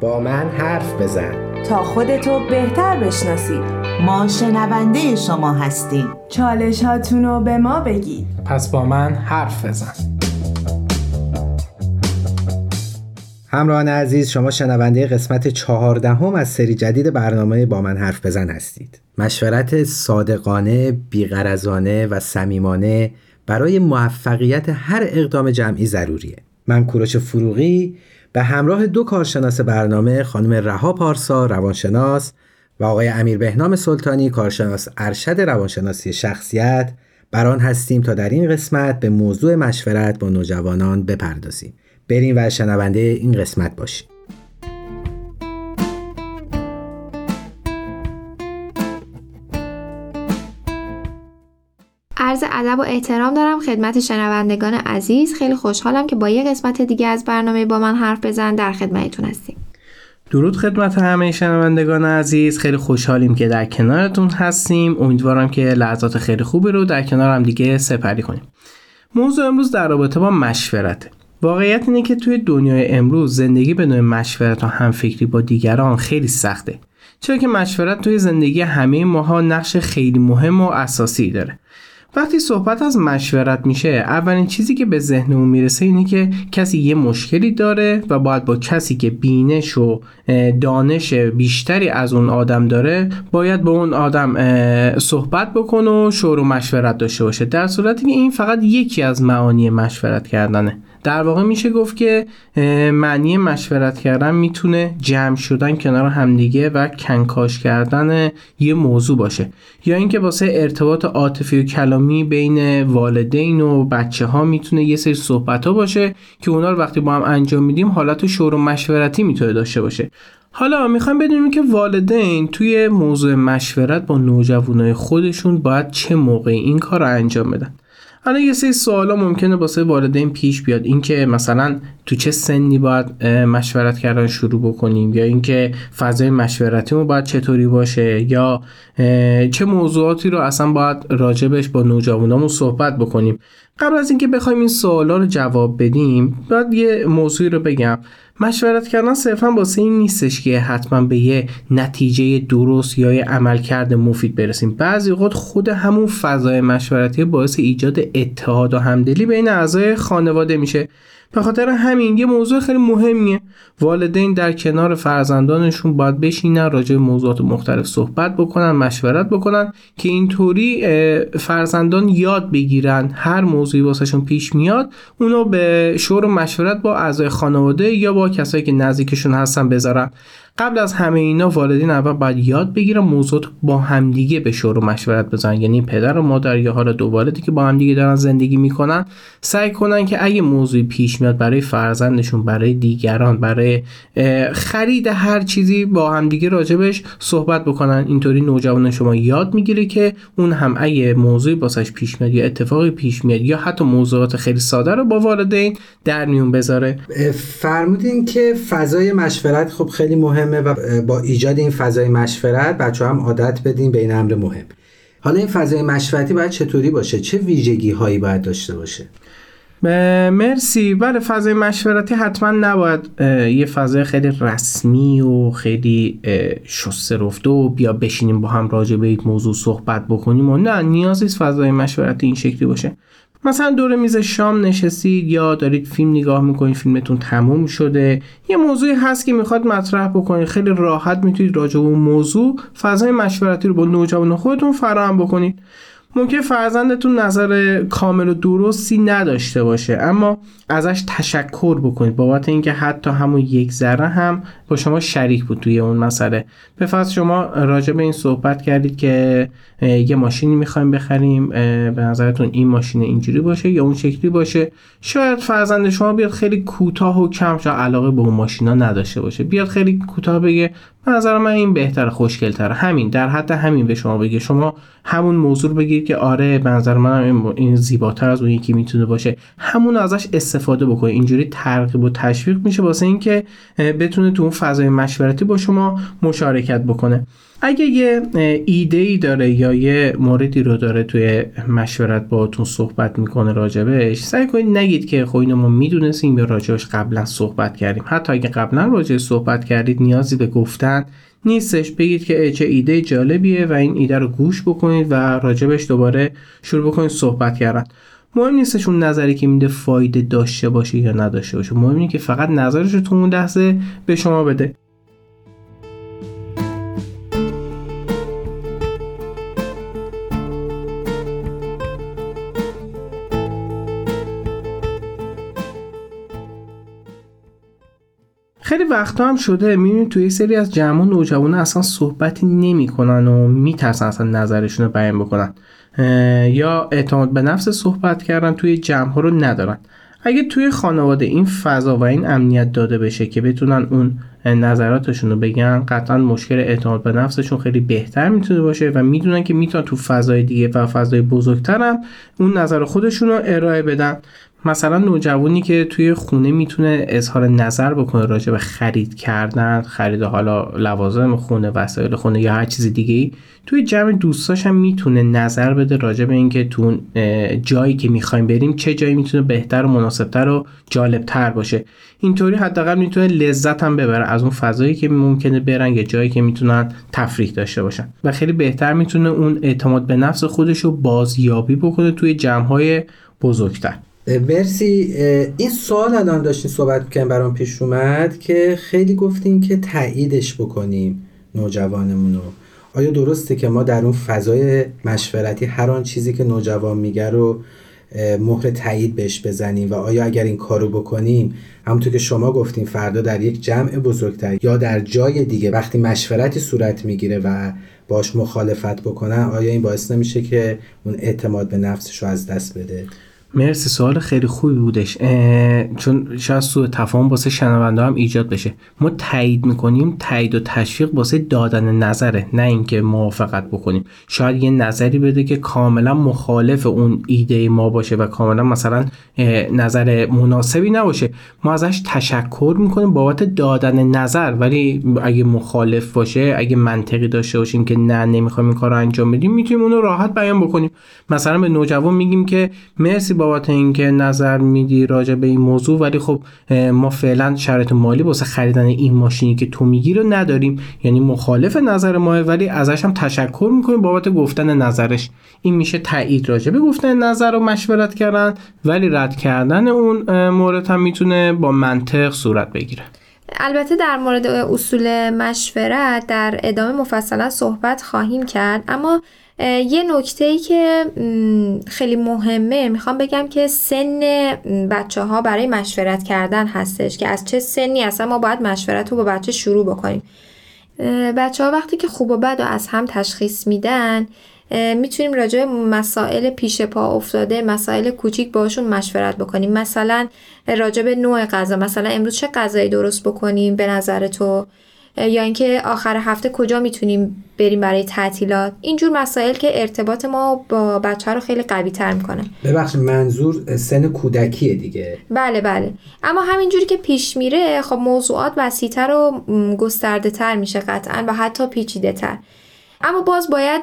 [0.00, 1.62] با من حرف بزن.
[1.62, 3.62] تا خودتو بهتر بشناسید
[4.06, 6.06] ما شنونده شما هستیم.
[6.28, 8.26] چالش هاتونو به ما بگید.
[8.44, 9.92] پس با من حرف بزن.
[13.48, 19.00] همراهان عزیز شما شنونده قسمت چهاردهم از سری جدید برنامه با من حرف بزن هستید.
[19.18, 23.10] مشورت صادقانه، بیغرزانه و صمیمانه
[23.46, 26.36] برای موفقیت هر اقدام جمعی ضروریه.
[26.66, 27.96] من کوروش فروغی
[28.38, 32.32] به همراه دو کارشناس برنامه خانم رها پارسا روانشناس
[32.80, 36.92] و آقای امیر بهنام سلطانی کارشناس ارشد روانشناسی شخصیت
[37.30, 41.74] بران هستیم تا در این قسمت به موضوع مشورت با نوجوانان بپردازیم.
[42.08, 44.08] بریم و شنونده این قسمت باشیم.
[52.42, 55.34] عرض ادب و احترام دارم خدمت شنوندگان عزیز.
[55.38, 59.24] خیلی خوشحالم که با یه قسمت دیگه از برنامه با من حرف بزن در خدمتتون
[59.24, 59.56] هستیم.
[60.30, 62.58] درود خدمت همه شنوندگان عزیز.
[62.58, 64.96] خیلی خوشحالیم که در کنارتون هستیم.
[65.00, 68.42] امیدوارم که لحظات خیلی خوبی رو در کنار هم دیگه سپری کنیم.
[69.14, 71.10] موضوع امروز در رابطه با مشورت
[71.42, 76.78] واقعیت اینه که توی دنیای امروز زندگی بدون مشورت و همفکری با دیگران خیلی سخته.
[77.20, 81.58] چرا که مشورت توی زندگی همه ماها نقش خیلی مهم و اساسی داره.
[82.16, 86.94] وقتی صحبت از مشورت میشه اولین چیزی که به ذهنمون می‌رسه اینه که کسی یه
[86.94, 90.00] مشکلی داره و باید با کسی که بینش و
[90.60, 94.34] دانش بیشتری از اون آدم داره باید با اون آدم
[94.98, 97.44] صحبت بکنه و شور و مشورت داشته باشه.
[97.44, 100.78] در صورتی که این فقط یکی از معانی مشورت کردنه.
[101.08, 102.26] در واقع میشه گفت که
[102.92, 109.50] معنی مشورت کردن می‌تونه جمع شدن کنار همدیگه و کنکاش کردن یه موضوع باشه.
[109.86, 115.14] یا اینکه واسه ارتباط عاطفی و کلامی بین والدین و بچه ها می‌تونه یه سری
[115.14, 119.22] صحبت ها باشه که اونا رو وقتی با هم انجام میدیم حالت شور و مشورتی
[119.22, 120.10] می‌تونه داشته باشه.
[120.50, 126.78] حالا می‌خوایم بدونیم که والدین توی موضوع مشورت با نوجوانای خودشون باید چه موقعی این
[126.78, 127.74] کار رو انجام بدن.
[128.28, 130.84] حالا یه سری سوالا ممکنه واسه والدین پیش بیاد.
[130.84, 137.24] اینکه مثلا تو چه سنی باید مشورت کردن شروع بکنیم؟ یا اینکه فضای مشورتیمون باید
[137.24, 138.62] چطوری باشه؟ یا
[139.50, 143.38] چه موضوعاتی رو اصلا باید راجبش با نوجوانامون صحبت بکنیم؟
[143.78, 147.98] قبل از اینکه بخوایم این سوالا رو جواب بدیم باید یه موضوعی رو بگم.
[148.40, 153.94] مشورت کردن صرفا واسه این نیستش که حتما به یه نتیجه درست یا یه عملکرد
[153.94, 154.74] مفید برسیم.
[154.74, 160.88] بعضی اوقات خود همون فضای مشورتی باعث ایجاد اتحاد و همدلی بین اعضای خانواده میشه.
[161.32, 163.40] به خاطر همین یه موضوع خیلی مهمیه.
[163.80, 170.08] والدین در کنار فرزندانشون باید بشینن راجع به موضوعات مختلف صحبت بکنن مشورت بکنن که
[170.08, 170.84] اینطوری
[171.38, 177.28] فرزندان یاد بگیرن هر موضوعی واسهشون پیش میاد اونو به شور و مشورت با اعضای
[177.28, 180.10] خانواده یا با کسایی که نزدیکشون هستن بذارن.
[180.58, 184.84] قبل از همه اینا والدین اول باید یاد بگیرن موضوع با همدیگه به شور و
[184.84, 185.60] مشورت بزنن.
[185.60, 189.04] یعنی پدر و مادر یا حالا دو والدی که با همدیگه دارن زندگی می‌کنن
[189.40, 193.82] سعی کنن که اگه موضوعی پیش میاد برای فرزندشون برای دیگران برای
[194.52, 198.04] خرید هر چیزی با همدیگه راجبش صحبت بکنن.
[198.08, 202.90] اینطوری نوجوان شما یاد می‌گیره که اون هم اگه موضوعی باسش پیش میاد یا اتفاقی
[202.90, 206.98] پیش میاد یا حتی موضوعات خیلی ساده رو با والدین در میون بذاره.
[207.60, 213.20] فرمودین که فضای مشورت خب خیلی مهم و با ایجاد این فضای مشورت بچه هم
[213.20, 214.64] عادت بدیم به این امر مهم.
[215.20, 219.06] حالا این فضای مشورتی باید چطوری باشه؟ چه ویژگی هایی باید داشته باشه؟
[220.30, 220.94] مرسی.
[220.94, 223.20] بله فضای مشورتی حتما نباید
[223.50, 226.20] یه فضای خیلی رسمی و خیلی
[226.64, 230.82] شسته رفته و بیا بشینیم با هم راجع به یک موضوع صحبت بکنیم و نه
[230.82, 232.96] نیازی فضای مشورتی این شکلی باشه.
[233.44, 238.92] مثلا دور میز شام نشستید یا دارید فیلم نگاه می‌کنید فیلمتون تموم شده یه موضوعی
[238.92, 240.48] هست که می‌خواد مطرح بکنید.
[240.48, 245.58] خیلی راحت می‌تونید راجع به اون موضوع فضای مشورتی رو با نوجوان خودتون فراهم بکنید.
[246.16, 250.38] ممکن فرزندتون نظر کامل و درستی نداشته باشه اما
[250.68, 255.78] ازش تشکر بکنید بابت اینکه حتی همون یک ذره هم با شما شریک بود توی
[255.78, 256.44] اون مسئله.
[256.76, 259.48] به فرض شما راجع به این صحبت کردید که
[259.82, 265.38] یه ماشینی می‌خوایم بخریم به نظرتون این ماشین اینجوری باشه یا اون شکلی باشه؟ شاید
[265.38, 269.44] فرزند شما بیاد خیلی کوتاه و کم علاقه به اون ماشینا نداشته باشه.
[269.44, 270.70] بیاد خیلی کوتاه بگه
[271.06, 272.70] به نظر من این بهتر خوشگلتر.
[272.70, 274.38] همین در حد همین به شما بگه.
[274.38, 274.74] شما
[275.04, 279.06] همون موضوع بگی بگید که آره به نظر من این زیباتر از اون یکی می‌تونه
[279.06, 279.36] باشه.
[279.58, 283.44] همون ازش استفاده بکنید اینجوری ترغیب و تشویق میشه واسه اینکه
[283.78, 287.26] بتونه تو اون فضای مشورتی با شما مشارکت بکنه.
[287.62, 288.22] اگه یه
[288.66, 294.46] ایده ای داره یا یه موردی رو داره توی مشورت باهاتون صحبت می‌کنه راجبش سعی
[294.46, 298.04] کنید نگید که خب اینو ما می‌دونستیم یا راجبش قبلا صحبت کردیم.
[298.06, 301.04] حتی اگه قبلا راجبش صحبت کردید نیازی به گفتن
[301.44, 301.90] نیستش.
[301.90, 306.30] بگید که چه ایده جالبیه و این ایده رو گوش بکنید و راجبش دوباره
[306.62, 307.84] شروع بکنید صحبت کردن.
[308.36, 311.74] مهم نیستش اون نظری که میده فایده داشته باشه یا نداشته باشه.
[311.74, 313.76] مهم اینه که فقط نظرش رو تو اون لحظه
[314.06, 314.74] به شما بده.
[328.68, 329.76] خیلی وقتا هم شده.
[329.76, 335.18] می‌بینید توی سری از جمع نوجوانه اصلا صحبتی نمی‌کنن و میترسن اصلا نظرشون رو بیان
[335.18, 335.54] بکنن.
[336.48, 339.78] یا اعتماد به نفس صحبت کردن توی جمع ها رو ندارن.
[340.22, 345.36] اگه توی خانواده این فضا و این امنیت داده بشه که بتونن اون نظراتشون رو
[345.36, 349.96] بگن قطعا مشکل اعتماد به نفسشون خیلی بهتر می‌تونه باشه و می‌دونن که می‌تونن تو
[349.96, 351.98] فضای دیگه و فضای بزرگتر هم
[352.40, 354.16] اون نظر خودشون رو ارائه بدن.
[354.64, 360.70] مثلا نوجوانی که توی خونه می‌تونه اظهار نظر بکنه راجع به خرید کردن خرید حالا
[360.76, 363.32] لوازم خونه وسایل خونه یا هر چیز دیگه ای
[363.66, 366.98] توی جمع دوستاش هم می‌تونه نظر بده راجع به اینکه تو
[367.62, 371.84] جایی که می‌خوایم بریم چه جایی می‌تونه بهتر و مناسبتر و جالبتر باشه.
[372.20, 376.42] اینطوری حداقل می‌تونه لذت هم ببره از اون فضایی که ممکنه برن یا جایی که
[376.42, 378.08] می‌تونن تفریح داشته باشن.
[378.24, 383.00] و خیلی بهتر می‌تونه اون اعتماد به نفس خودش رو بازیابی بکنه توی جمع
[383.42, 383.94] بزرگتر.
[384.28, 385.14] مرسی.
[385.56, 391.22] این سوال الان داشتین صحبت می‌کنیم برام پیش اومد که خیلی گفتیم که تاییدش بکنیم
[391.54, 392.40] نوجوانمون رو.
[392.94, 397.60] آیا درسته که ما در اون فضای مشورتی هر آن چیزی که نوجوان میگه رو
[398.40, 401.54] مهر تایید بهش بزنیم؟ و آیا اگر این کارو بکنیم
[401.86, 406.60] همونطور که شما گفتیم فردا در یک جمع بزرگتر یا در جای دیگه وقتی مشورتی
[406.60, 407.72] صورت می‌گیره و
[408.08, 412.78] باش مخالفت بکنن آیا این باعث نمیشه که اون اعتماد به نفسش رو از دست
[412.78, 413.06] بده؟
[413.54, 415.18] مرسی سوال خیلی خوبی بودش.
[415.96, 418.74] چون شاید سوء تفاهم واسه شنونده هم ایجاد بشه.
[419.00, 424.04] ما تایید می‌کنیم تایید و تشویق واسه دادن نظره نه اینکه موافقت بکنیم.
[424.28, 429.04] شاید یه نظری بده که کاملا مخالف اون ایده ما باشه و کاملا مثلا
[429.72, 431.30] نظر مناسبی نباشه.
[431.64, 434.52] ما ازش تشکر می‌کنیم بابت دادن نظر.
[434.52, 439.30] ولی اگه مخالف باشه اگه منطقی داشته باشیم که نه نمی‌خوایم این کار رو انجام
[439.30, 440.90] بدیم می‌تونیم اونو راحت بیان بکنیم.
[441.30, 446.18] مثلا به نوجوان میگیم که مرسی بابت اینکه نظر میدی راجع به این موضوع ولی
[446.18, 446.42] خب
[446.92, 450.80] ما فعلا شرط مالی واسه خریدن این ماشینی که تو میگی رو نداریم.
[451.04, 455.30] یعنی مخالف نظر ماه ولی ازش هم تشکر می‌کنیم بابت گفتن نظرش.
[455.62, 456.48] این میشه تایید.
[456.48, 458.54] راجع به گفتن نظر رو مشورت کردن
[458.84, 463.02] ولی رد کردن اون مورد هم می‌تونه با منطق صورت بگیره.
[463.60, 468.84] البته در مورد اصول مشورت در ادامه مفصلا صحبت خواهیم کرد.
[468.88, 469.22] اما
[469.60, 471.06] یه نکته ای که
[471.86, 474.20] خیلی مهمه می‌خوام بگم که سن
[474.90, 479.16] بچه ها برای مشورت کردن هستش که از چه سنی اصلا ما باید مشورت رو
[479.16, 480.22] با بچه شروع بکنیم.
[481.36, 484.26] بچه ها وقتی که خوب و بد و از هم تشخیص میدن
[484.96, 489.72] می‌تونیم راجع به مسائل پیش پا افتاده مسائل کوچیک باشون مشورت بکنیم.
[489.72, 490.28] مثلا
[490.66, 494.66] راجع به نوع غذا مثلا امروز چه غذایی درست بکنیم به نظر تو؟
[495.20, 498.72] یا اینکه آخر هفته کجا می‌تونیم بریم برای تعطیلات.
[498.80, 502.44] اینجور مسائل که ارتباط ما با بچه رو خیلی قوی تر می‌کنه.
[502.64, 505.92] ببخشید منظور سن کودکیه دیگه؟ بله بله.
[506.22, 509.44] اما همینجوری که پیش میره خب موضوعات وسیعتر و
[509.76, 512.38] گسترده تر میشه قطعا و حتی پیچیده تر
[513.00, 513.82] اما باز باید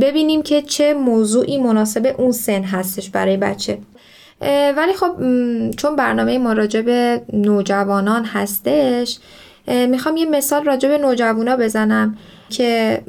[0.00, 3.78] ببینیم که چه موضوعی مناسب اون سن هستش برای بچه.
[4.76, 5.12] ولی خب
[5.76, 9.18] چون برنامه ما راجع به نوجوانان هستش
[9.68, 12.16] می‌خوام یه مثال راجع به نوجوانا بزنم
[12.50, 13.02] که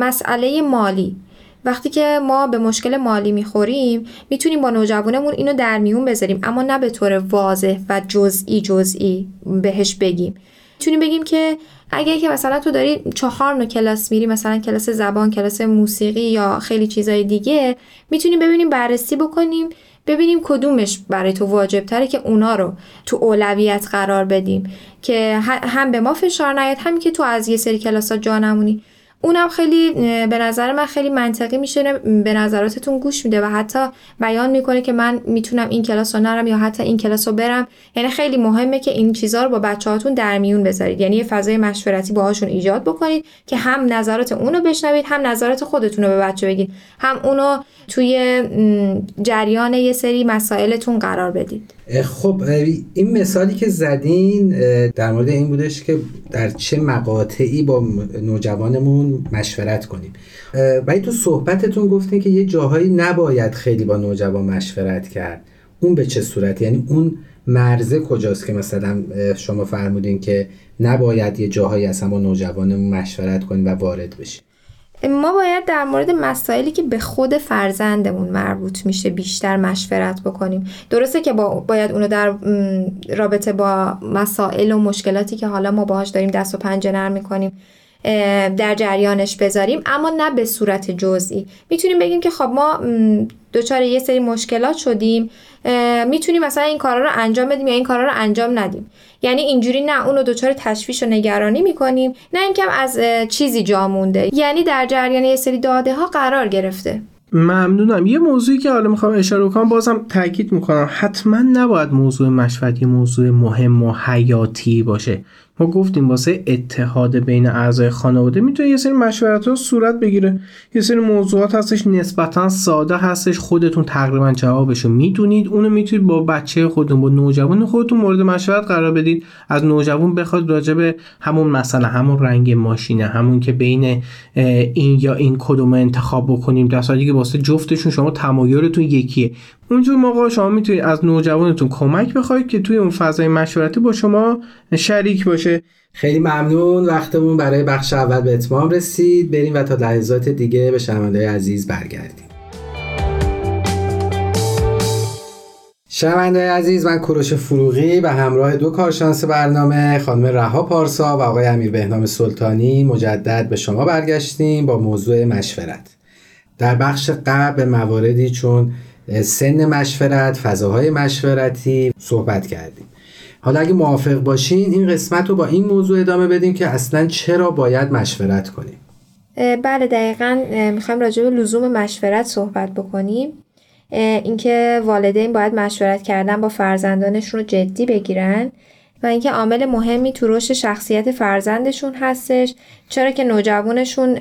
[0.00, 1.16] مسئله مالی.
[1.64, 6.62] وقتی که ما به مشکل مالی می‌خوریم می‌تونیم با نوجوانمون اینو در میون بذاریم اما
[6.62, 10.34] نه به طور واضح و جزئی جزئی بهش بگیم.
[10.78, 11.56] می‌تونیم بگیم که
[11.90, 16.58] اگه که مثلا تو داری چهار نو کلاس میری مثلا کلاس زبان کلاس موسیقی یا
[16.58, 17.76] خیلی چیزای دیگه
[18.10, 19.68] می‌تونیم ببینیم بررسی بکنیم
[20.10, 22.72] ببینیم کدومش برای تو واجب تره که اونا رو
[23.06, 24.72] تو اولویت قرار بدیم.
[25.02, 28.82] که هم به ما فشار نیاد هم که تو از یه سری کلاس ها نمونی.
[29.22, 29.92] اونم خیلی
[30.26, 31.92] به نظر من خیلی منطقی میشه
[32.24, 33.86] به نظراتتون گوش میده و حتی
[34.20, 37.68] بیان می‌کنه که من می‌تونم این کلاس رو نرم یا حتی این کلاس رو برم.
[37.96, 41.00] یعنی خیلی مهمه که این چیزها رو با بچه هاتون در میون بذارید.
[41.00, 46.04] یعنی یه فضای مشورتی باهاشون ایجاد بکنید که هم نظرات اونو بشنوید هم نظرات خودتون
[46.04, 46.70] رو به بچه بگید.
[46.98, 47.58] هم اونو
[47.88, 48.42] توی
[49.22, 51.70] جریان یه سری مسائلتون قرار بدید.
[52.02, 52.42] خب
[52.94, 54.48] این مثالی که زدین
[54.88, 55.98] در مورد این بودش که
[56.30, 57.86] در چه مقاطعی با
[58.22, 60.12] نوجوانمون مشورت کنیم.
[60.86, 65.44] ولی تو صحبتتون گفتین که یه جاهایی نباید خیلی با نوجوان مشورت کرد.
[65.80, 69.02] اون به چه صورت؟ یعنی اون مرزه کجاست که مثلا
[69.36, 70.48] شما فرمودین که
[70.80, 74.42] نباید یه جاهایی اصلا با نوجوانمون مشورت کنیم و وارد بشیم؟
[75.08, 80.66] ما باید در مورد مسائلی که به خود فرزندمون مربوط میشه بیشتر مشورت بکنیم.
[80.90, 82.34] درسته که با باید اونو در
[83.08, 87.52] رابطه با مسائل و مشکلاتی که حالا ما باهاش داریم دست و پنجه نرم می‌کنیم
[88.56, 91.46] در جریانش بذاریم اما نه به صورت جزئی.
[91.70, 92.80] می‌تونیم بگیم که خب ما
[93.52, 95.30] دچار یه سری مشکلات شدیم.
[96.08, 98.90] می‌تونیم مثلا این کارا رو انجام بدیم یا این کارا رو انجام ندیم.
[99.22, 102.98] یعنی اینجوری نه اونو دچار تشویش و نگرانی می‌کنیم نه اینکه از
[103.28, 104.30] چیزی جا مونده.
[104.32, 107.02] یعنی در جریان یه سری داده ها قرار گرفته.
[107.32, 108.06] ممنونم.
[108.06, 113.30] یه موضوعی که حالا می‌خوام اشاره کنم بازم تاکید می‌کنم حتما نباید موضوع مشورتی موضوع
[113.30, 115.20] مهم و حیاتی باشه.
[115.60, 120.40] ما گفتیم واسه اتحاد بین اعضای خانواده می‌تونه یه سری مشورت ها صورت بگیره.
[120.74, 125.48] یه سری موضوعات هستش نسبتا ساده هستش خودتون تقریبا جوابشو می‌دونید.
[125.48, 129.24] اونو می‌تونید با بچه خودتون با نوجوان خودتون مورد مشورت قرار بدید.
[129.48, 134.02] از نوجوان بخواد راجع به همون مسئله همون رنگ ماشینه همون که بین
[134.34, 136.68] این یا این کدوم انتخاب بکنیم.
[136.68, 139.32] در که واسه جفتشون شما تمایلتون یکیه.
[139.70, 144.38] اونجور موقع شما می‌تونید از نوجوانتون کمک بخواید که توی اون فضای مشورتی با شما
[144.76, 145.62] شریک باشه.
[145.92, 146.86] خیلی ممنون.
[146.86, 149.30] وقتمون برای بخش اول به اتمام رسید.
[149.30, 152.24] بریم و تا لحظات دیگه به شنونده عزیز برگردیم.
[155.88, 161.46] شنونده عزیز من کوروش فروغی و همراه دو کارشناس برنامه خانم رها پارسا و آقای
[161.46, 165.96] امیر بهنام سلطانی مجدد به شما برگشتیم با موضوع مشورت.
[166.58, 168.72] در بخش قبل مواردی چون
[169.22, 172.86] سن مشورت فضاهای مشورتی صحبت کردیم.
[173.40, 177.50] حالا اگه موافق باشین این قسمت رو با این موضوع ادامه بدیم که اصلا چرا
[177.50, 178.80] باید مشورت کنیم.
[179.62, 183.32] بله دقیقا می‌خوایم راجع به لزوم مشورت صحبت بکنیم.
[183.90, 188.52] اینکه والدین باید مشورت کردن با فرزندانشون رو جدی بگیرن
[189.02, 192.54] و اینکه عامل مهمی تو رشد شخصیت فرزندشون هستش.
[192.88, 194.14] چرا که نوجوانشون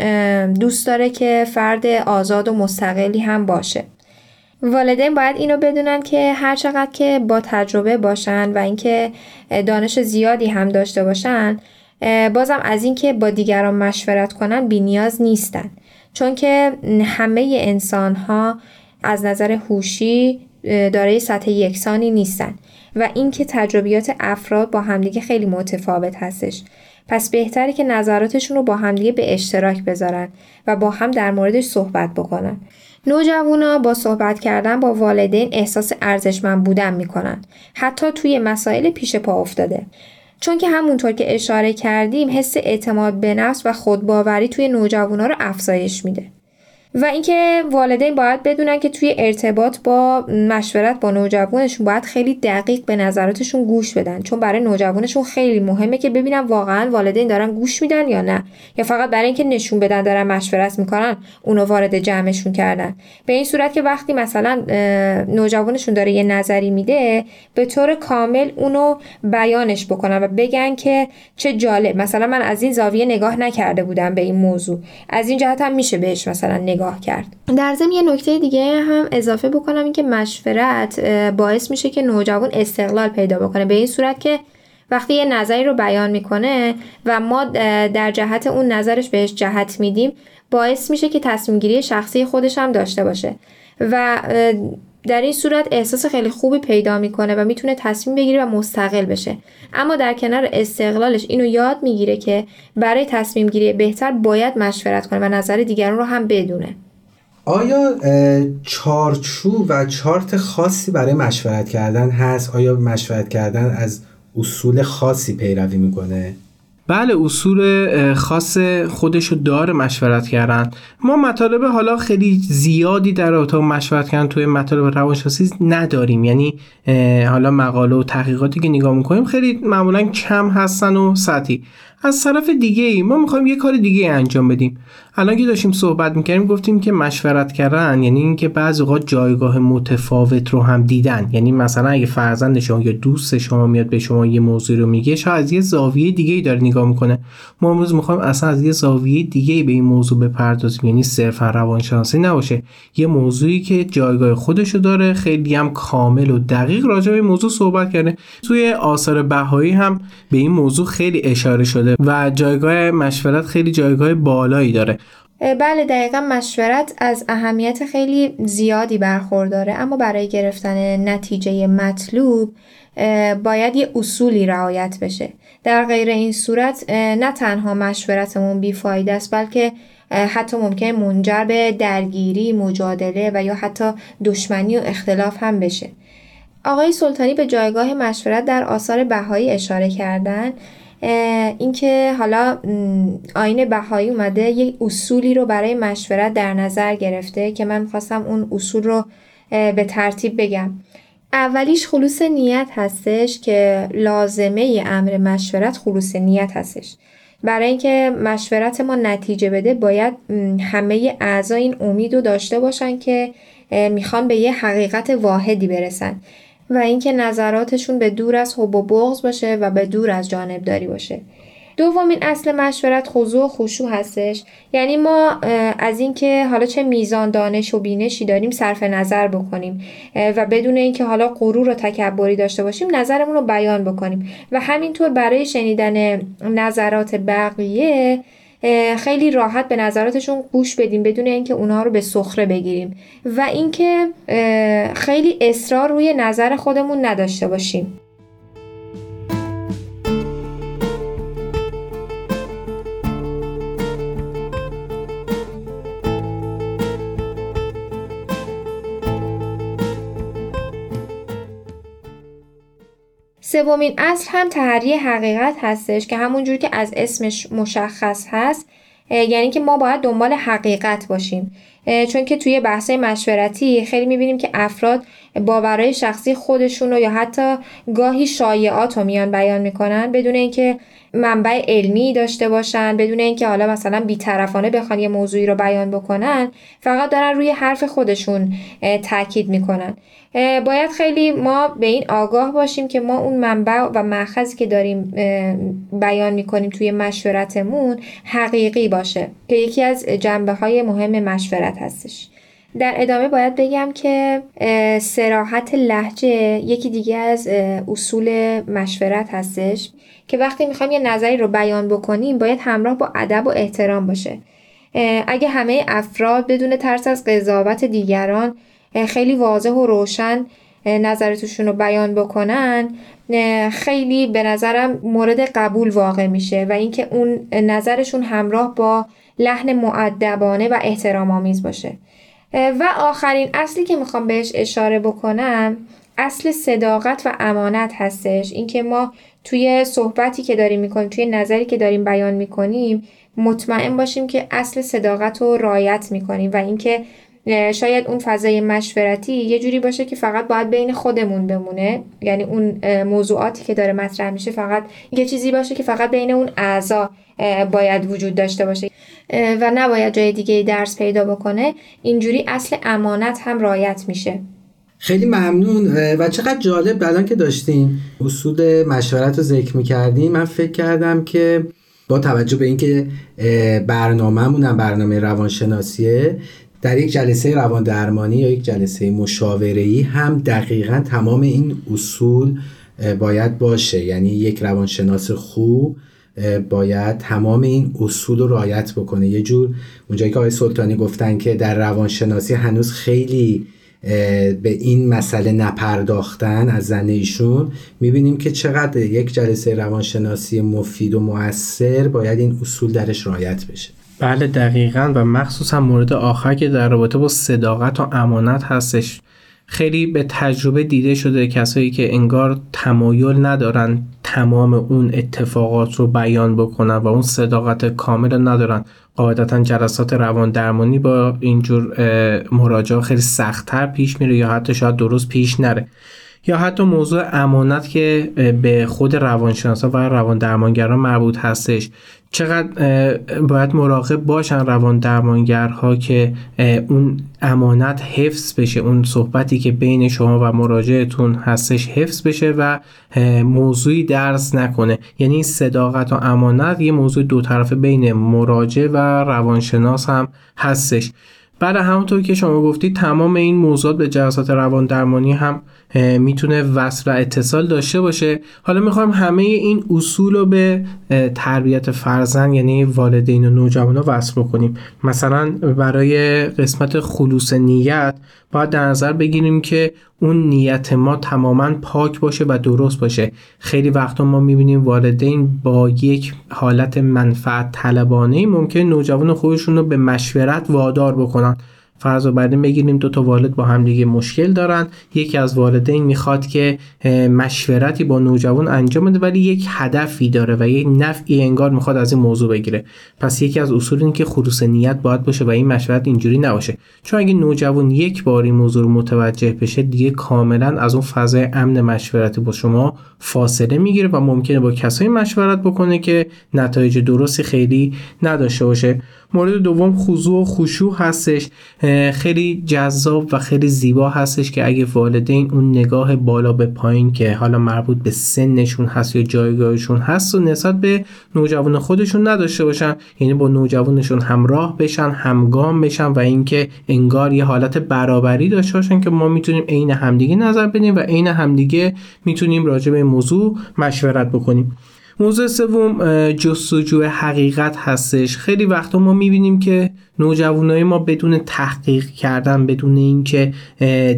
[0.53, 3.83] دوست داره که فرد آزاد و مستقلی هم باشه.
[4.63, 9.11] والدین باید اینو بدونن که هر چقدر که با تجربه باشن و اینکه
[9.49, 11.59] دانش زیادی هم داشته باشن
[12.33, 15.69] بازم از اینکه با دیگران مشورت کنن نیاز نیستن.
[16.13, 16.73] چون که
[17.03, 18.59] همه انسان ها
[19.03, 22.53] از نظر هوشی دارای سطح یکسانی نیستن
[22.95, 26.63] و اینکه تجربیات افراد با همدیگه خیلی متفاوت هستش.
[27.07, 30.27] پس بهتره که نظراتشون رو با همدیگه به اشتراک بذارن
[30.67, 32.57] و با هم در موردش صحبت بکنن.
[33.07, 37.41] نوجوانا با صحبت کردن با والدین احساس ارزشمند بودن می‌کنن
[37.73, 39.85] حتی توی مسائل پیش پا افتاده.
[40.39, 45.35] چون که همونطور که اشاره کردیم حس اعتماد به نفس و خودباوری توی نوجوانا رو
[45.39, 46.31] افزایش میده.
[46.93, 52.85] و اینکه والدین باید بدونن که توی ارتباط با مشورت با نوجوانشون باید خیلی دقیق
[52.85, 54.21] به نظراتشون گوش بدن.
[54.21, 58.43] چون برای نوجوانشون خیلی مهمه که ببینن واقعا والدین دارن گوش میدن یا نه.
[58.77, 62.95] یا فقط برای اینکه نشون بدن دارن مشورت می‌کنن اونو وارد جمعشون کردن.
[63.25, 64.63] به این صورت که وقتی مثلا
[65.27, 71.53] نوجوانشون داره یه نظری میده به طور کامل اونو بیانش بکنن و بگن که چه
[71.53, 71.97] جالب.
[71.97, 74.79] مثلا من از این زاویه نگاه نکرده بودم به این موضوع.
[75.09, 77.25] از این جهت هم میشه بهش مثلا نگاه کرد.
[77.57, 83.09] در ضمن یه نکته دیگه هم اضافه بکنم اینکه مشورت باعث میشه که نوجوان استقلال
[83.09, 83.65] پیدا بکنه.
[83.65, 84.39] به این صورت که
[84.91, 87.45] وقتی یه نظری رو بیان می‌کنه و ما
[87.93, 90.11] در جهت اون نظرش بهش جهت میدیم
[90.51, 93.35] باعث میشه که تصمیم گیری شخصی خودش هم داشته باشه.
[93.79, 94.21] و
[95.07, 99.37] در این صورت احساس خیلی خوبی پیدا می‌کنه و می‌تونه تصمیم بگیره و مستقل بشه.
[99.73, 102.43] اما در کنار استقلالش اینو یاد می‌گیره که
[102.75, 106.75] برای تصمیم گیری بهتر باید مشورت کنه و نظر دیگران رو هم بدونه.
[107.45, 107.95] آیا
[108.63, 114.01] چارچوب و چارت خاصی برای مشورت کردن هست؟ آیا مشورت کردن از
[114.37, 116.35] اصول خاصی پیروی می‌کنه؟
[116.89, 120.71] بله اصول خاص خودشو داره مشورت کردن.
[121.03, 126.23] ما مطالب حالا خیلی زیادی در اتاق مشورت کردن توی مطالب روانشناسی نداریم.
[126.23, 126.59] یعنی
[127.29, 131.63] حالا مقاله و تحقیقاتی که نگاه می‌کنیم خیلی معمولا کم هستن و سطحی.
[132.03, 134.77] از طرف دیگه ای ما می‌خوایم یه کار دیگه انجام بدیم.
[135.15, 140.49] الان که داشتیم صحبت می‌کردیم گفتیم که مشورت کردن یعنی اینکه بعضی اوقات جایگاه متفاوت
[140.49, 141.29] رو هم دیدن.
[141.31, 145.15] یعنی مثلا اگه فرزند شما یا دوست شما میاد به شما یه موضوع رو میگه
[145.15, 147.19] شاید از یه زاویه دیگه ای داره نگاه می‌کنه.
[147.61, 150.85] ما امروز می‌خوایم اصلا از یه زاویه دیگه به این موضوع بپردازیم.
[150.85, 152.63] یعنی صرفا روانشناسی نباشه.
[152.97, 157.91] یه موضوعی که جایگاه خودشو داره خیلی هم کامل و دقیق راجع به موضوع صحبت
[157.93, 158.17] کرده.
[158.43, 160.01] توی آثار بهایی هم
[160.31, 161.88] به این موضوع خیلی اشاره شده.
[161.99, 164.97] و جایگاه مشورت خیلی جایگاه بالایی داره.
[165.39, 172.53] بله دقیقا مشورت از اهمیت خیلی زیادی برخورداره اما برای گرفتن نتیجه مطلوب
[173.43, 175.33] باید یه اصولی رعایت بشه.
[175.63, 179.71] در غیر این صورت نه تنها مشورتمون بیفایده است بلکه
[180.11, 183.91] حتی ممکن منجر به درگیری، مجادله و یا حتی
[184.25, 185.89] دشمنی و اختلاف هم بشه.
[186.65, 190.51] آقای سلطانی به جایگاه مشورت در آثار بهایی اشاره کردن.
[191.01, 192.57] اینکه حالا
[193.35, 198.47] آین بهایی اومده یک اصولی رو برای مشورت در نظر گرفته که من خواستم اون
[198.51, 199.05] اصول رو
[199.49, 200.71] به ترتیب بگم.
[201.33, 206.95] اولیش خلوص نیت هستش که لازمه امر مشورت خلوص نیت هستش.
[207.43, 210.13] برای اینکه مشورت ما نتیجه بده باید
[210.71, 213.31] همه اعضا این امید رو داشته باشن که
[213.71, 216.15] می‌خوان به یه حقیقت واحدی برسن.
[216.69, 220.87] و اینکه نظراتشون به دور از حب و بغض باشه و به دور از جانبداری
[220.87, 221.21] باشه.
[221.77, 224.43] دومین اصل مشورت خضوع و خشوع هستش.
[224.73, 225.39] یعنی ما
[225.79, 229.81] از اینکه حالا چه میزان دانش و بینشی داریم صرف نظر بکنیم
[230.15, 234.29] و بدون اینکه حالا غرور و تکبری داشته باشیم نظرمون رو بیان بکنیم.
[234.51, 238.19] و همینطور برای شنیدن نظرات بقیه
[238.97, 242.97] خیلی راحت به نظراتشون گوش بدیم بدون اینکه اونها رو به سخره بگیریم.
[243.25, 244.07] و اینکه
[244.95, 247.99] خیلی اصرار روی نظر خودمون نداشته باشیم.
[263.51, 268.69] سومین اصل هم تحری حقیقت هستش که همونجور که از اسمش مشخص هست
[269.09, 271.55] یعنی که ما باید دنبال حقیقت باشیم.
[271.85, 277.55] چون که توی بحث مشورتی خیلی می‌بینیم که افراد باورهای شخصی خودشون رو یا حتی
[277.95, 280.77] گاهی شایعات رو میان بیان می‌کنن بدون اینکه
[281.13, 286.51] منبع علمی داشته باشن بدون اینکه حالا مثلا بیطرفانه بخوان یه موضوعی رو بیان بکنن
[286.81, 288.53] فقط دارن روی حرف خودشون
[289.09, 289.97] تاکید می‌کنن.
[290.65, 295.13] باید خیلی ما به این آگاه باشیم که ما اون منبع و مأخذی که داریم
[295.91, 302.29] بیان می‌کنیم توی مشورتمون حقیقی باشه که یکی از جنبه های مهم مشورت هستش.
[302.77, 304.41] در ادامه باید بگم که
[305.01, 306.27] سراحت لحجه
[306.59, 307.47] یکی دیگه از
[307.87, 309.89] اصول مشورت هستش
[310.27, 314.37] که وقتی می‌خوایم یه نظری رو بیان بکنیم باید همراه با ادب و احترام باشه.
[315.27, 318.55] اگه همه افراد بدون ترس از قضاوت دیگران
[319.07, 320.45] خیلی واضح و روشن
[320.85, 322.89] نظرتشون رو بیان بکنن
[323.71, 329.05] خیلی به نظرم مورد قبول واقع میشه و اینکه اون نظرشون همراه با
[329.39, 331.93] لحن معدبانه و احترام آمیز باشه.
[332.53, 335.77] و آخرین اصلی که می‌خوام بهش اشاره بکنم
[336.17, 338.51] اصل صداقت و امانت هستش.
[338.53, 343.07] اینکه ما توی صحبتی که داریم می‌کنیم توی نظری که داریم بیان می‌کنیم
[343.37, 347.01] مطمئن باشیم که اصل صداقت رو رایت می‌کنیم و اینکه
[347.73, 352.03] شاید اون فضای مشورتی یه جوری باشه که فقط باید بین خودمون بمونه.
[352.21, 356.49] یعنی اون موضوعاتی که داره مطرح میشه فقط یه چیزی باشه که فقط بین اون
[356.57, 357.09] اعضا
[357.71, 358.89] باید وجود داشته باشه.
[359.33, 364.39] و نباید جای دیگه درس پیدا بکنه اینجوری اصل امانت هم رایت میشه.
[364.97, 370.71] خیلی ممنون و چقدر جالب الان که داشتیم اصول مشورت رو ذکر می‌کردیم من فکر
[370.71, 371.63] کردم که
[372.07, 373.07] با توجه به اینکه
[373.87, 376.37] برنامهمون برنامه روانشناسیه
[376.81, 382.59] در یک جلسه روان درمانی یا یک جلسه مشاوره هم دقیقا تمام این اصول
[383.19, 384.05] باید باشه.
[384.05, 385.97] یعنی یک روانشناس خوب
[386.69, 389.27] باید تمام این اصول رو رعایت بکنه.
[389.27, 389.69] یه جور
[390.07, 393.67] اونجایی که آقای سلطانی گفتن که در روانشناسی هنوز خیلی
[394.01, 401.19] به این مسئله نپرداختن از زن ایشون می‌بینیم که چقدر یک جلسه روانشناسی مفید و
[401.19, 403.89] موثر باید این اصول درش رعایت بشه.
[404.19, 405.11] بله دقیقا.
[405.15, 409.21] و مخصوصا مورد آخر که در رابطه با صداقت و امانت هستش.
[409.71, 416.55] خیلی به تجربه دیده شده کسایی که انگار تمایل ندارن تمام اون اتفاقات رو بیان
[416.55, 418.85] بکنن و اون صداقت کامل رو ندارن.
[419.15, 421.93] قاعدتا جلسات روان درمانی با اینجور
[422.51, 425.87] مراجعه خیلی سختتر پیش میره یا حتی شاید درست پیش نره.
[426.47, 431.89] یا حتی موضوع امانت که به خود روانشناسا و روان درمانگران مربوط هستش.
[432.31, 436.33] چقدر باید مراقب باشن روان درمانگرها که
[436.87, 442.79] اون امانت حفظ بشه اون صحبتی که بین شما و مراجعتون هستش حفظ بشه و
[443.43, 444.99] موضوعی درس نکنه.
[445.19, 451.11] یعنی صداقت و امانت یه موضوع دو طرفه بین مراجع و روانشناس هم هستش.
[451.59, 455.61] بعد همونطور که شما گفتید تمام این موضوعات به جلسات روان درمانی هم
[455.95, 458.39] می‌تونه وصل و اتصال داشته باشه.
[458.63, 460.85] حالا می‌خوایم همه این اصول رو به
[461.35, 464.77] تربیت فرزند یعنی والدین و نوجوان رو وصل بکنیم.
[465.03, 468.15] مثلا برای قسمت خلوص نیت
[468.51, 473.31] باید در نظر بگیریم که اون نیت ما تماما پاک باشه و درست باشه.
[473.59, 479.97] خیلی وقتا ما می‌بینیم والدین با یک حالت منفعت طلبانه ممکن نوجوان خودشون رو به
[479.97, 481.57] مشورت وادار بکنن.
[481.99, 484.87] فرض رو بعدین بگیریم دو تا والد با هم دیگه مشکل دارن.
[485.15, 486.77] یکی از والدین می‌خواد که
[487.31, 492.13] مشورتی با نوجوان انجام بده ولی یک هدفی داره و یک نفعی انگار می‌خواد از
[492.13, 492.85] این موضوع بگیره.
[493.19, 496.77] پس یکی از اصول این که خروس نیت باید باشه و این مشورت اینجوری نباشه.
[497.03, 501.47] چون اگه نوجوان یک بار این موضوع رو متوجه بشه دیگه کاملا از اون فضای
[501.53, 507.43] امن مشورتی با شما فاصله می‌گیره و ممکنه با کسایی مشورت بکنه که نتایج درستی
[507.43, 509.01] خیلی نداشته باشه.
[509.33, 511.49] مورد دوم خضوع و خشوع هستش.
[512.13, 517.33] خیلی جذاب و خیلی زیبا هستش که اگه والدین اون نگاه بالا به پایین که
[517.33, 522.95] حالا مربوط به سنشون هست یا جایگاهشون هست و نسبت به نوجوان خودشون نداشته باشن
[523.19, 529.01] یعنی با نوجوانشون همراه بشن همگام بشن و اینکه انگار یه حالت برابری داشته باشن
[529.01, 534.31] که ما می‌تونیم عین همدیگه نظر بدیم و عین همدیگه می‌تونیم راجع به موضوع مشورت
[534.31, 534.77] بکنیم.
[535.21, 538.37] موضوع سوم جستجوی حقیقت هستش.
[538.37, 543.53] خیلی وقتا ما می‌بینیم که نوجوانای ما بدون تحقیق کردن بدون اینکه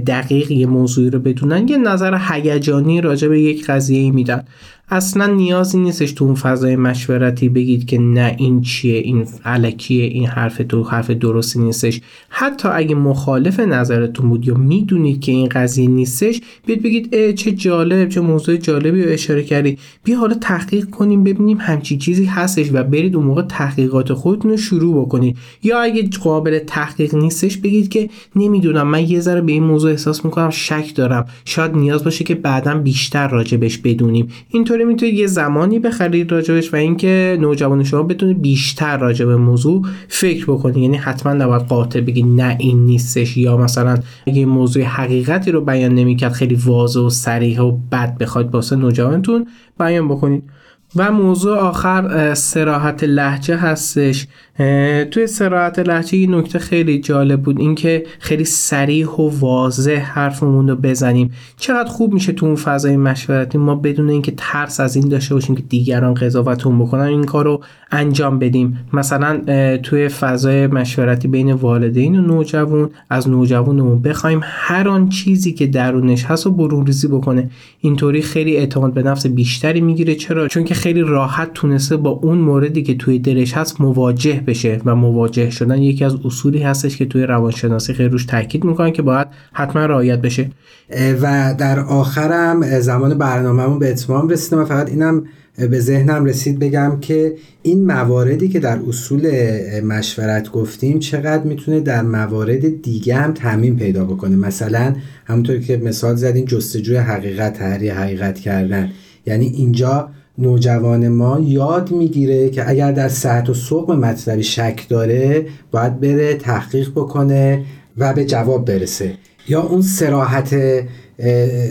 [0.08, 4.44] دقیق یه موضوعی رو بدونن یه نظر هیجانی راجع به یک قضیه میدن.
[4.92, 10.26] اصلا نیازی نیستش تو اون فضای مشورتی بگید که نه این چیه این علکیه این
[10.26, 12.02] حرف تو حرف درستی نیستش.
[12.30, 18.10] حتی اگه مخالف نظرتون بود یا می‌دونید که این قضیه نیستش بیاد بگید چه جالب
[18.10, 22.84] چه موضوع جالبی رو اشاره کردی بیا حالا تحقیق کنیم ببینیم همچی چیزی هستش و
[22.84, 25.38] برید اون موقع تحقیقات خودتون رو شروع بکنید.
[25.64, 30.26] یا اگه قابل تحقیق نیستش بگید که نمی‌دونم من یه ذره به این موضوع احساس
[30.26, 31.26] می‌کنم شک دارم.
[31.46, 34.28] شاید نیاز باشه که بعدا بیشتر راجبش بدونیم.
[34.50, 40.46] اینطوری می‌تونید یه زمانی بخرید راجبش و اینکه نوجوان شما بتونه بیشتر راجب موضوع فکر
[40.46, 40.78] بکنید.
[40.78, 43.38] یعنی حتما نباید قاطع بگید نه این نیستش.
[43.38, 48.54] یا مثلا اگه موضوع حقیقتی رو بیان نمی‌کرد خیلی واضح و صریح و بد بخواید
[48.54, 49.48] واسه نوجوانتون
[49.80, 50.44] بیان بکنید.
[50.96, 54.28] و موضوع آخر سراحت لحجه هستش.
[55.12, 60.76] توی سراحت لحجه یه نکته خیلی جالب بود اینکه خیلی سریح و واضح حرفمون رو
[60.76, 61.32] بزنیم.
[61.58, 65.56] چقدر خوب میشه تو اون فضای مشورتی ما بدون اینکه ترس از این داشته باشیم
[65.56, 68.78] که دیگران قضاوتون بکنن این کار رو انجام بدیم.
[68.94, 69.42] مثلا
[69.84, 76.26] توی فضای مشورتی بین والدین و نوجوان از نوجوانمون بخوایم هر آن چیزی که درونش
[76.26, 76.52] هست و
[77.10, 77.50] بکنه.
[77.80, 80.16] اینطوری خیلی اعتماد به نفس بیشتری می‌گیره.
[80.16, 84.82] چرا؟ چون که خیلی راحت تونسته با اون موردی که توی دلش هست مواجه بشه
[84.86, 89.02] و مواجه شدن یکی از اصولی هستش که توی روانشناسی خیلی روش تاکید می‌کنن که
[89.02, 90.50] باید حتما رعایت بشه.
[91.22, 95.24] و در آخرم زمان برنامهمون به اتمام رسیدم و فقط اینم
[95.58, 99.32] به ذهنم رسید بگم که این مواردی که در اصول
[99.84, 104.36] مشورت گفتیم چقدر می‌تونه در موارد دیگه هم تعمین پیدا بکنه.
[104.36, 108.90] مثلا همونطور که مثال زدین جستجوی حقیقت تحریه حقیقت کردن.
[109.26, 115.46] یعنی اینجا نوجوان ما یاد می‌گیره که اگر در صحت و سقم مطلبی شک داره
[115.72, 117.66] باید بره تحقیق بکنه
[117.98, 119.14] و به جواب برسه.
[119.48, 120.56] یا اون سراحت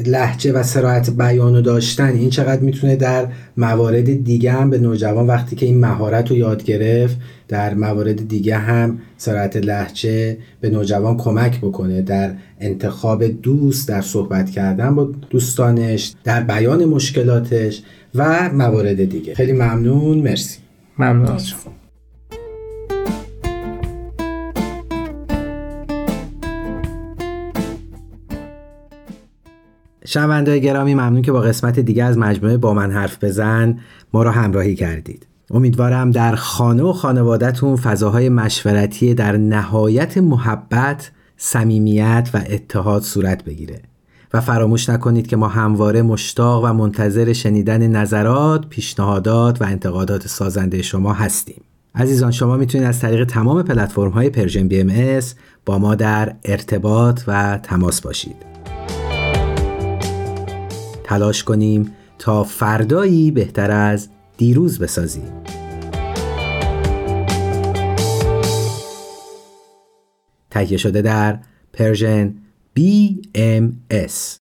[0.06, 5.26] لحجه و سراحت بیان و داشتن این چقدر می‌تونه در موارد دیگه هم به نوجوان
[5.26, 7.16] وقتی که این مهارت رو یاد گرفت
[7.48, 14.50] در موارد دیگه هم سراحت لحجه به نوجوان کمک بکنه در انتخاب دوست در صحبت
[14.50, 17.82] کردن با دوستانش در بیان مشکلاتش.
[18.14, 19.34] و موارد دیگه.
[19.34, 20.18] خیلی ممنون.
[20.18, 20.58] مرسی.
[20.98, 21.26] ممنون.
[21.26, 21.60] از شما.
[30.04, 33.78] شنوندههای گرامی ممنون که با قسمت دیگه از مجموعه با من حرف بزن.
[34.12, 35.26] ما را همراهی کردید.
[35.50, 43.89] امیدوارم در خانه و خانوادهتون فضاهای مشورتی در نهایت محبت صمیمیت و اتحاد صورت بگیره.
[44.32, 50.82] و فراموش نکنید که ما همواره مشتاق و منتظر شنیدن نظرات، پیشنهادات و انتقادات سازنده
[50.82, 51.62] شما هستیم.
[51.94, 55.20] عزیزان شما می‌تونید از طریق تمام پلتفرم های پرژن بی ام
[55.66, 58.36] با ما در ارتباط و تماس باشید.
[61.04, 65.32] تلاش کنیم تا فردایی بهتر از دیروز بسازیم.
[70.50, 71.38] تهیه شده در
[71.72, 72.34] پرژن
[72.74, 74.40] BMS